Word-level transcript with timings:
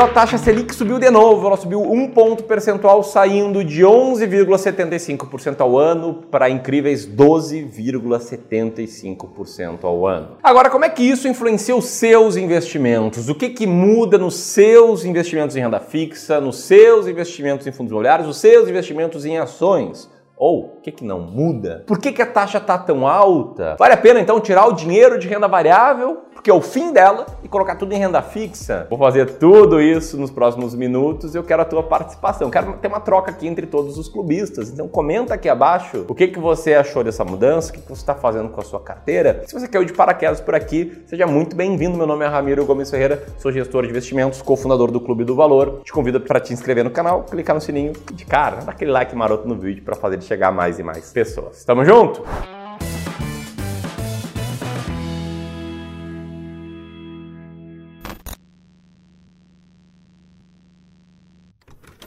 a 0.00 0.08
taxa 0.08 0.38
Selic 0.38 0.74
subiu 0.74 0.98
de 0.98 1.10
novo, 1.10 1.46
ela 1.46 1.58
subiu 1.58 1.82
um 1.82 2.08
ponto 2.08 2.44
percentual, 2.44 3.02
saindo 3.02 3.62
de 3.62 3.82
11,75% 3.82 5.60
ao 5.60 5.76
ano 5.76 6.22
para 6.30 6.48
incríveis 6.48 7.06
12,75% 7.06 9.84
ao 9.84 10.06
ano. 10.06 10.38
Agora, 10.42 10.70
como 10.70 10.86
é 10.86 10.88
que 10.88 11.02
isso 11.02 11.28
influencia 11.28 11.76
os 11.76 11.84
seus 11.84 12.36
investimentos? 12.36 13.28
O 13.28 13.34
que, 13.34 13.50
que 13.50 13.66
muda 13.66 14.16
nos 14.16 14.36
seus 14.36 15.04
investimentos 15.04 15.54
em 15.54 15.60
renda 15.60 15.80
fixa, 15.80 16.40
nos 16.40 16.60
seus 16.60 17.06
investimentos 17.06 17.66
em 17.66 17.72
fundos 17.72 17.90
imobiliários, 17.90 18.26
os 18.26 18.38
seus 18.38 18.70
investimentos 18.70 19.26
em 19.26 19.36
ações? 19.36 20.08
Ou 20.40 20.78
o 20.78 20.80
que, 20.80 20.90
que 20.90 21.04
não 21.04 21.20
muda? 21.20 21.84
Por 21.86 21.98
que, 21.98 22.12
que 22.12 22.22
a 22.22 22.26
taxa 22.26 22.56
está 22.56 22.78
tão 22.78 23.06
alta? 23.06 23.76
Vale 23.78 23.92
a 23.92 23.96
pena 23.98 24.18
então 24.18 24.40
tirar 24.40 24.66
o 24.66 24.72
dinheiro 24.72 25.18
de 25.18 25.28
renda 25.28 25.46
variável 25.46 26.30
porque 26.40 26.50
é 26.50 26.54
o 26.54 26.62
fim 26.62 26.90
dela, 26.90 27.26
e 27.44 27.48
colocar 27.48 27.76
tudo 27.76 27.92
em 27.92 27.98
renda 27.98 28.22
fixa. 28.22 28.86
Vou 28.88 28.98
fazer 28.98 29.32
tudo 29.32 29.78
isso 29.78 30.16
nos 30.16 30.30
próximos 30.30 30.74
minutos 30.74 31.34
e 31.34 31.38
eu 31.38 31.44
quero 31.44 31.60
a 31.60 31.66
tua 31.66 31.82
participação. 31.82 32.50
quero 32.50 32.78
ter 32.78 32.88
uma 32.88 32.98
troca 32.98 33.30
aqui 33.30 33.46
entre 33.46 33.66
todos 33.66 33.98
os 33.98 34.08
clubistas. 34.08 34.70
Então 34.70 34.88
comenta 34.88 35.34
aqui 35.34 35.50
abaixo 35.50 36.06
o 36.08 36.14
que, 36.14 36.28
que 36.28 36.38
você 36.38 36.72
achou 36.72 37.04
dessa 37.04 37.26
mudança, 37.26 37.68
o 37.68 37.74
que, 37.74 37.82
que 37.82 37.88
você 37.88 38.00
está 38.00 38.14
fazendo 38.14 38.48
com 38.48 38.58
a 38.58 38.64
sua 38.64 38.80
carteira. 38.80 39.42
Se 39.46 39.52
você 39.52 39.68
caiu 39.68 39.84
de 39.84 39.92
paraquedas 39.92 40.40
por 40.40 40.54
aqui, 40.54 41.02
seja 41.04 41.26
muito 41.26 41.54
bem-vindo. 41.54 41.98
Meu 41.98 42.06
nome 42.06 42.24
é 42.24 42.28
Ramiro 42.28 42.64
Gomes 42.64 42.90
Ferreira, 42.90 43.22
sou 43.36 43.52
gestor 43.52 43.82
de 43.82 43.90
investimentos, 43.90 44.40
cofundador 44.40 44.90
do 44.90 45.00
Clube 45.00 45.24
do 45.24 45.36
Valor. 45.36 45.82
Te 45.84 45.92
convido 45.92 46.22
para 46.22 46.40
te 46.40 46.54
inscrever 46.54 46.84
no 46.84 46.90
canal, 46.90 47.24
clicar 47.24 47.54
no 47.54 47.60
sininho 47.60 47.92
e 48.10 48.14
de 48.14 48.24
cara, 48.24 48.62
dá 48.64 48.72
aquele 48.72 48.90
like 48.90 49.14
maroto 49.14 49.46
no 49.46 49.56
vídeo 49.56 49.84
para 49.84 49.94
fazer 49.94 50.14
ele 50.14 50.22
chegar 50.30 50.48
a 50.48 50.52
mais 50.52 50.78
e 50.78 50.82
mais 50.84 51.10
pessoas. 51.10 51.64
Tamo 51.64 51.84
junto? 51.84 52.22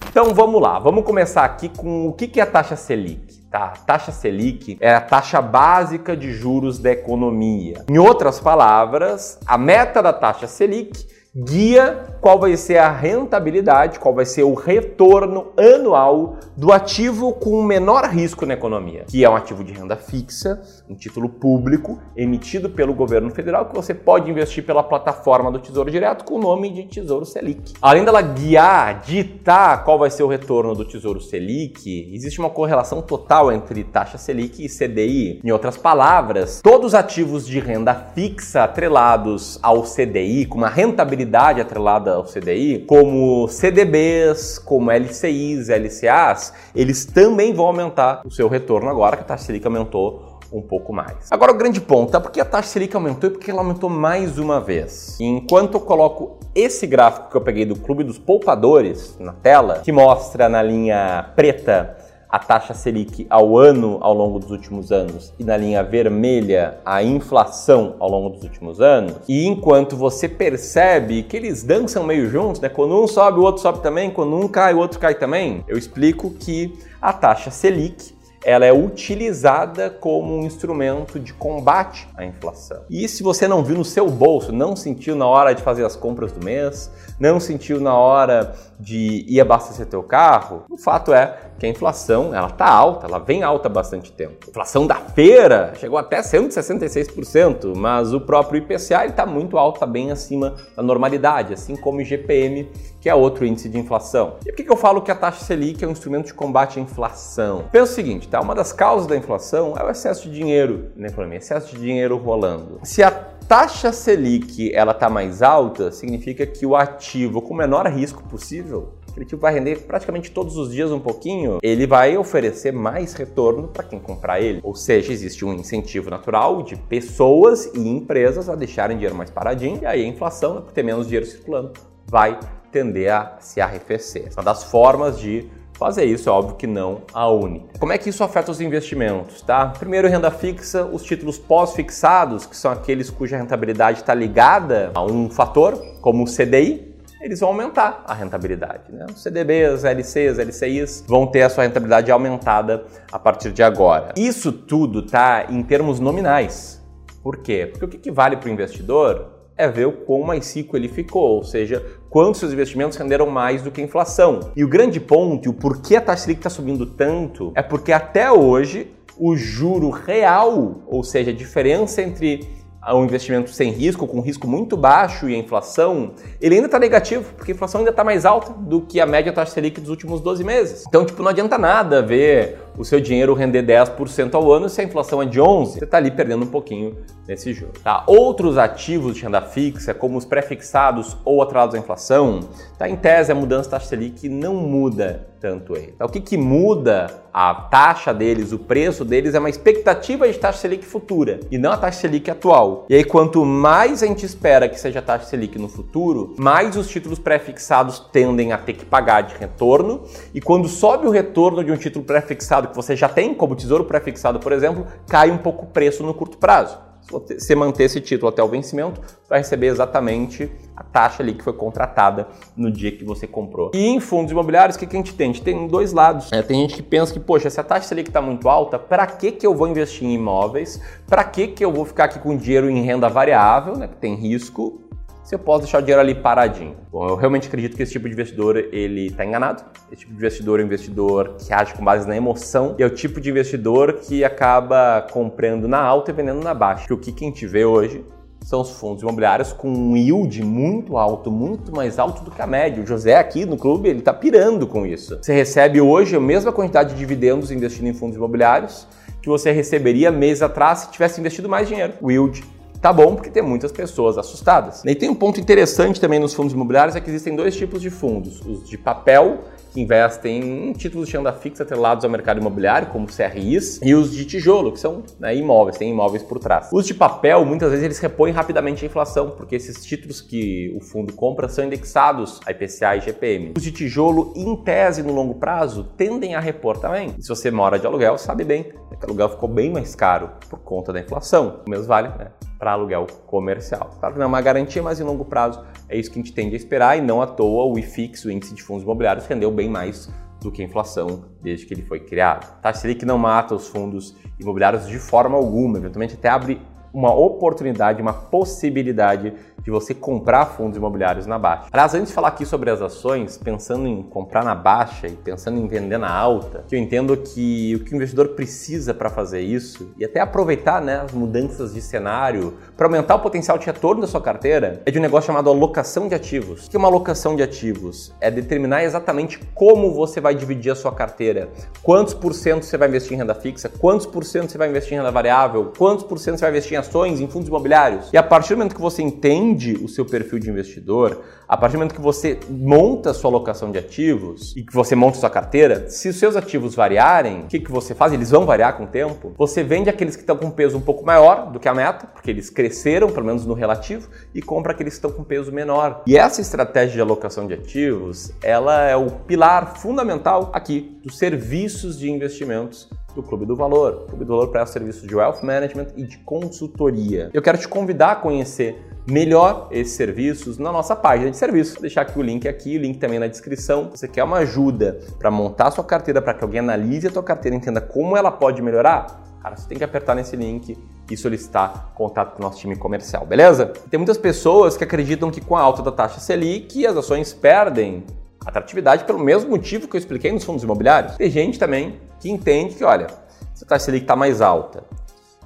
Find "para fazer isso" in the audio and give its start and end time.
318.94-319.92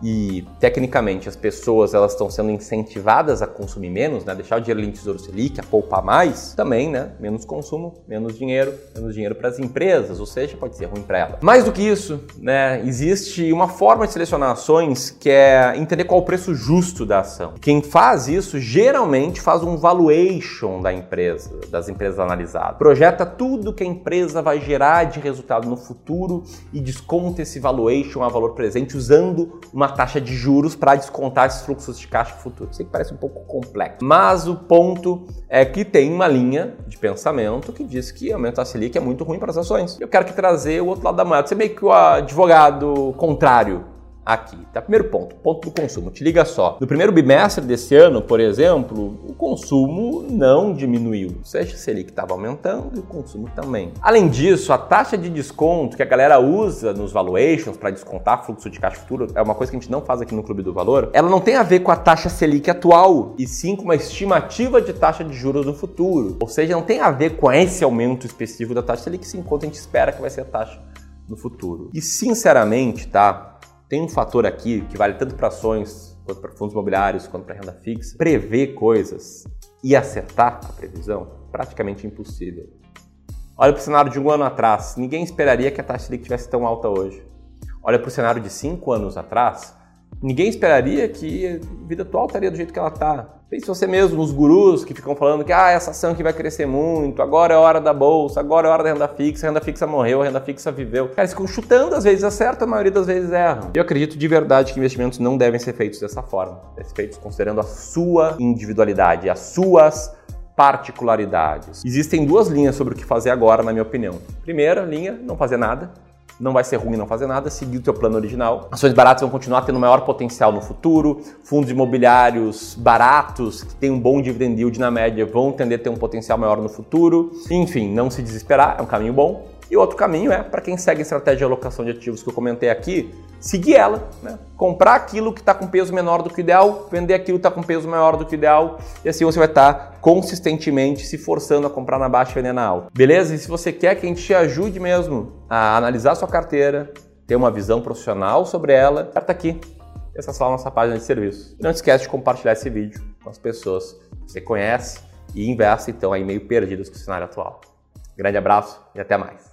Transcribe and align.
e 0.02 0.46
tecnicamente 0.60 1.28
as 1.28 1.36
pessoas 1.36 1.94
elas 1.94 2.12
estão 2.12 2.30
sendo 2.30 2.52
incentivadas 2.52 3.42
a 3.42 3.48
consumir 3.48 3.90
menos, 3.90 4.24
né? 4.24 4.36
deixar 4.36 4.58
o 4.58 4.62
dinheiro 4.62 4.82
em 4.82 4.92
tesouro 4.92 5.20
selic, 5.20 5.60
a 5.60 5.64
poupar 5.64 6.04
mais, 6.04 6.54
também, 6.54 6.90
né? 6.90 7.12
Menos 7.20 7.46
consumo, 7.46 8.04
menos 8.08 8.38
dinheiro, 8.38 8.74
menos 8.96 9.14
dinheiro 9.14 9.36
para 9.36 9.50
as 9.50 9.60
empresas, 9.60 10.20
ou 10.20 10.26
seja, 10.26 10.56
pode 10.58 10.76
ser 10.76 10.86
ruim 10.86 11.02
para 11.02 11.18
ela. 11.18 11.40
Mais 11.42 11.64
do 11.64 11.72
que 11.72 11.82
isso, 11.82 12.22
né? 12.38 12.82
Existe 12.86 13.52
uma 13.52 13.68
forma 13.68 14.06
de 14.06 14.14
selecionar 14.14 14.52
ações 14.52 15.10
que 15.10 15.30
é 15.30 15.74
entender 15.76 16.04
qual 16.04 16.20
o 16.20 16.24
preço 16.24 16.54
justo 16.54 17.06
da 17.06 17.20
ação. 17.20 17.54
Quem 17.60 17.82
faz 17.82 18.28
isso 18.28 18.60
geralmente 18.60 19.42
faz 19.42 19.64
um 19.64 19.78
valuation 19.78 20.82
da 20.82 20.94
empresa, 20.94 21.60
das 21.70 21.90
empresas 21.90 22.20
analisadas. 22.20 22.78
Projeta 22.78 23.26
tudo 23.26 23.74
que 23.74 23.84
a 23.84 23.88
empresa 23.88 24.42
vai 24.42 24.60
gerar 24.62 25.06
de 25.06 25.20
resultado 25.20 25.68
no 25.68 25.78
futuro 25.78 26.44
e 26.72 26.80
desconta 26.80 27.42
esse 27.42 27.60
valuation 27.60 28.24
a 28.24 28.30
valor 28.30 28.54
presente 28.54 28.96
usando 28.96 29.60
uma 29.74 29.87
uma 29.88 29.96
taxa 29.96 30.20
de 30.20 30.36
juros 30.36 30.76
para 30.76 30.96
descontar 30.96 31.48
esses 31.48 31.62
fluxos 31.62 31.98
de 31.98 32.08
caixa 32.08 32.36
futuro. 32.36 32.70
Sei 32.74 32.86
que 32.86 32.92
parece 32.92 33.14
um 33.14 33.18
pouco 33.18 33.42
complexo, 33.46 34.04
mas 34.04 34.48
o 34.48 34.56
ponto 34.56 35.26
é 35.48 35.64
que 35.64 35.86
tem 35.86 36.14
uma 36.14 36.28
linha 36.28 36.76
de 36.88 36.98
pensamento 36.98 37.72
que 37.72 37.84
diz 37.84 38.12
que 38.12 38.32
aumentar 38.32 38.64
a 38.64 38.66
Selic 38.66 38.98
é 38.98 39.02
muito 39.02 39.24
ruim 39.24 39.40
para 39.40 39.52
as 39.52 39.58
ações. 39.58 39.98
Eu 40.00 40.08
quero 40.08 40.26
que 40.26 40.34
trazer 40.34 40.82
o 40.82 40.88
outro 40.88 41.06
lado 41.06 41.16
da 41.16 41.26
moeda. 41.26 41.48
Você 41.48 41.56
meio 41.56 41.74
que 41.76 41.86
o 41.86 41.92
advogado 41.92 43.14
contrário 43.18 43.97
aqui. 44.28 44.58
Tá? 44.74 44.82
Primeiro 44.82 45.06
ponto, 45.06 45.36
ponto 45.38 45.70
do 45.70 45.82
consumo. 45.82 46.12
Te 46.12 46.24
liga 46.24 46.44
só. 46.44 46.78
No 46.82 46.86
primeiro 46.86 47.14
bimestre 47.14 47.64
desse 47.64 47.96
ano, 47.96 48.22
por 48.22 48.42
exemplo, 48.42 49.18
o 49.26 49.34
consumo 49.34 50.26
não 50.30 50.74
diminuiu. 50.74 51.36
Ou 51.40 51.46
seja, 51.46 51.76
a 51.76 51.78
Selic 51.78 52.10
estava 52.10 52.34
aumentando 52.34 52.92
e 52.96 53.00
o 53.00 53.04
consumo 53.04 53.50
também. 53.56 53.94
Além 54.02 54.28
disso, 54.28 54.74
a 54.74 54.78
taxa 54.78 55.18
de 55.18 55.30
desconto 55.30 55.96
que 55.96 56.04
a 56.04 56.06
galera 56.06 56.40
usa 56.40 56.94
nos 56.94 57.14
valuations 57.14 57.78
para 57.78 57.90
descontar 57.90 58.46
fluxo 58.46 58.70
de 58.70 58.80
caixa 58.80 59.00
futuro 59.00 59.28
é 59.34 59.42
uma 59.42 59.56
coisa 59.56 59.72
que 59.72 59.78
a 59.78 59.80
gente 59.80 59.92
não 59.92 60.02
faz 60.02 60.20
aqui 60.20 60.36
no 60.36 60.44
Clube 60.44 60.62
do 60.62 60.74
Valor. 60.74 61.10
Ela 61.14 61.30
não 61.30 61.40
tem 61.40 61.56
a 61.56 61.64
ver 61.64 61.80
com 61.80 61.92
a 61.92 61.96
taxa 61.96 62.28
Selic 62.28 62.70
atual, 62.70 63.34
e 63.38 63.48
sim 63.48 63.76
com 63.76 63.84
uma 63.84 63.96
estimativa 63.96 64.82
de 64.82 64.92
taxa 64.92 65.24
de 65.24 65.34
juros 65.34 65.66
no 65.66 65.74
futuro. 65.74 66.36
Ou 66.40 66.48
seja, 66.50 66.74
não 66.74 66.82
tem 66.82 67.00
a 67.00 67.12
ver 67.12 67.38
com 67.38 67.52
esse 67.52 67.84
aumento 67.84 68.26
específico 68.26 68.74
da 68.74 68.84
taxa 68.84 69.04
Selic, 69.04 69.26
sim, 69.26 69.40
enquanto 69.40 69.64
a 69.64 69.66
gente 69.68 69.76
espera 69.76 70.12
que 70.12 70.20
vai 70.20 70.30
ser 70.30 70.42
a 70.42 70.46
taxa 70.46 70.82
no 71.28 71.38
futuro. 71.38 71.90
E 71.94 72.02
sinceramente, 72.02 73.08
tá? 73.08 73.57
Tem 73.90 74.02
um 74.02 74.10
fator 74.10 74.46
aqui 74.46 74.82
que 74.82 74.98
vale 74.98 75.14
tanto 75.14 75.36
para 75.36 75.48
ações, 75.48 76.20
quanto 76.26 76.42
para 76.42 76.52
fundos 76.52 76.74
imobiliários, 76.74 77.26
quanto 77.26 77.46
para 77.46 77.56
renda 77.56 77.72
fixa. 77.72 78.18
Prever 78.18 78.74
coisas 78.74 79.46
e 79.82 79.96
acertar 79.96 80.60
a 80.62 80.74
previsão, 80.74 81.48
praticamente 81.52 82.06
impossível. 82.06 82.68
Olha 83.58 83.72
para 83.72 83.80
o 83.80 83.84
cenário 83.84 84.12
de 84.12 84.20
um 84.20 84.30
ano 84.30 84.44
atrás, 84.44 84.96
ninguém 84.98 85.24
esperaria 85.24 85.72
que 85.72 85.80
a 85.80 85.84
taxa 85.84 86.08
Selic 86.08 86.26
tivesse 86.26 86.50
tão 86.50 86.68
alta 86.68 86.90
hoje. 86.90 87.26
Olha 87.82 87.98
para 87.98 88.10
o 88.10 88.12
cenário 88.12 88.42
de 88.42 88.50
cinco 88.50 88.92
anos 88.92 89.16
atrás, 89.16 89.74
ninguém 90.22 90.50
esperaria 90.50 91.08
que 91.08 91.48
a 91.48 91.88
vida 91.88 92.04
atual 92.04 92.26
estaria 92.26 92.52
do 92.52 92.58
jeito 92.58 92.74
que 92.74 92.80
ela 92.80 92.90
está. 92.90 93.37
Pense 93.50 93.66
você 93.66 93.88
mesmo, 93.88 94.22
os 94.22 94.34
gurus 94.34 94.84
que 94.84 94.94
ficam 94.94 95.16
falando 95.16 95.46
que 95.46 95.54
ah, 95.54 95.70
essa 95.70 95.92
ação 95.92 96.14
que 96.14 96.22
vai 96.22 96.34
crescer 96.34 96.66
muito, 96.66 97.22
agora 97.22 97.54
é 97.54 97.58
hora 97.58 97.80
da 97.80 97.94
bolsa, 97.94 98.42
agora 98.42 98.68
é 98.68 98.72
hora 98.72 98.84
da 98.84 98.92
renda 98.92 99.08
fixa, 99.08 99.46
a 99.46 99.50
renda 99.50 99.62
fixa 99.62 99.88
morreu, 99.88 100.22
a 100.22 100.26
renda 100.26 100.42
fixa 100.42 100.70
viveu. 100.70 101.08
Cara, 101.08 101.22
eles 101.22 101.32
ficam 101.32 101.48
chutando, 101.48 101.96
às 101.96 102.04
vezes 102.04 102.26
acerta, 102.26 102.66
a 102.66 102.68
maioria 102.68 102.92
das 102.92 103.08
vezes 103.08 103.32
erram. 103.32 103.72
Eu 103.74 103.82
acredito 103.82 104.18
de 104.18 104.28
verdade 104.28 104.74
que 104.74 104.80
investimentos 104.80 105.18
não 105.20 105.38
devem 105.38 105.62
ser 105.62 105.72
feitos 105.72 106.02
dessa 106.02 106.22
forma. 106.22 106.60
Devem 106.76 106.90
ser 106.90 106.96
feitos 106.96 107.18
considerando 107.18 107.62
a 107.62 107.64
sua 107.64 108.36
individualidade, 108.38 109.30
as 109.30 109.40
suas 109.40 110.14
particularidades. 110.54 111.86
Existem 111.86 112.26
duas 112.26 112.50
linhas 112.50 112.76
sobre 112.76 112.96
o 112.96 112.98
que 112.98 113.06
fazer 113.06 113.30
agora, 113.30 113.64
na 113.64 113.72
minha 113.72 113.84
opinião. 113.84 114.16
Primeira 114.44 114.82
linha, 114.82 115.18
não 115.24 115.38
fazer 115.38 115.56
nada 115.56 115.90
não 116.40 116.54
vai 116.54 116.64
ser 116.64 116.78
ruim 116.78 116.98
não 116.98 117.08
fazer 117.08 117.28
nada, 117.28 117.50
seguir 117.50 117.78
o 117.78 117.82
teu 117.82 117.94
plano 117.94 118.16
original. 118.16 118.68
Ações 118.72 118.94
baratas 118.94 119.22
vão 119.22 119.30
continuar 119.30 119.62
tendo 119.62 119.80
maior 119.80 120.02
potencial 120.02 120.52
no 120.52 120.62
futuro, 120.62 121.22
fundos 121.44 121.70
imobiliários 121.70 122.76
baratos, 122.76 123.64
que 123.64 123.76
têm 123.76 123.92
um 123.92 124.00
bom 124.00 124.22
dividend 124.22 124.60
yield 124.60 124.80
na 124.80 124.92
média, 124.92 125.26
vão 125.26 125.52
tender 125.52 125.80
a 125.80 125.84
ter 125.84 125.90
um 125.90 125.96
potencial 125.96 126.38
maior 126.38 126.58
no 126.58 126.70
futuro. 126.70 127.32
Enfim, 127.50 127.92
não 127.94 128.10
se 128.10 128.22
desesperar, 128.22 128.76
é 128.80 128.82
um 128.82 128.86
caminho 128.86 129.14
bom. 129.14 129.57
E 129.70 129.76
outro 129.76 129.98
caminho 129.98 130.32
é, 130.32 130.42
para 130.42 130.62
quem 130.62 130.78
segue 130.78 131.02
a 131.02 131.04
estratégia 131.04 131.40
de 131.40 131.44
alocação 131.44 131.84
de 131.84 131.92
ativos 131.92 132.24
que 132.24 132.30
eu 132.30 132.34
comentei 132.34 132.70
aqui, 132.70 133.14
seguir 133.40 133.76
ela, 133.76 134.10
né? 134.24 134.40
comprar 134.56 134.96
aquilo 134.96 135.34
que 135.34 135.42
está 135.42 135.54
com 135.54 135.68
peso 135.68 135.94
menor 135.94 136.22
do 136.22 136.30
que 136.30 136.40
o 136.40 136.42
ideal, 136.42 136.88
vender 136.92 137.14
aquilo 137.14 137.38
que 137.38 137.46
está 137.48 137.52
com 137.52 137.62
peso 137.62 137.88
maior 137.88 138.16
do 138.16 138.26
que 138.26 138.34
o 138.34 138.38
ideal, 138.38 138.80
e 139.04 139.10
assim 139.10 139.26
você 139.26 139.38
vai 139.38 139.48
estar 139.48 139.74
tá 139.74 139.98
consistentemente 140.00 141.06
se 141.06 141.18
forçando 141.18 141.68
a 141.68 141.70
comprar 141.70 142.00
na 142.00 142.08
baixa 142.08 142.32
e 142.32 142.36
vender 142.36 142.54
na 142.54 142.64
alta. 142.64 142.90
Beleza? 142.94 143.36
E 143.36 143.38
se 143.38 143.48
você 143.48 143.74
quer 143.74 143.96
que 143.96 144.06
a 144.06 144.10
gente 144.10 144.24
te 144.24 144.34
ajude 144.34 144.80
mesmo 144.80 145.44
a 145.50 145.76
analisar 145.76 146.14
a 146.14 146.16
sua 146.16 146.28
carteira, 146.28 146.94
ter 147.28 147.36
uma 147.36 147.52
visão 147.52 147.82
profissional 147.82 148.46
sobre 148.46 148.74
ela, 148.74 149.02
aperta 149.02 149.34
aqui. 149.34 149.60
Acessa 150.18 150.44
lá 150.46 150.50
a 150.50 150.54
nossa 150.54 150.72
página 150.72 150.98
de 150.98 151.04
serviço. 151.04 151.56
Não 151.60 151.70
esquece 151.70 152.06
de 152.06 152.10
compartilhar 152.10 152.54
esse 152.54 152.70
vídeo 152.72 153.00
com 153.24 153.30
as 153.30 153.38
pessoas 153.38 153.94
que 154.26 154.32
você 154.32 154.42
conhece 154.42 155.00
e 155.36 155.48
investe 155.48 155.92
então 155.92 156.12
aí 156.12 156.24
meio 156.24 156.48
perdidas 156.48 156.90
com 156.90 156.96
o 156.96 156.98
cenário 156.98 157.26
atual. 157.26 157.62
Grande 158.18 158.38
abraço 158.38 158.82
e 158.96 159.00
até 159.00 159.16
mais. 159.16 159.47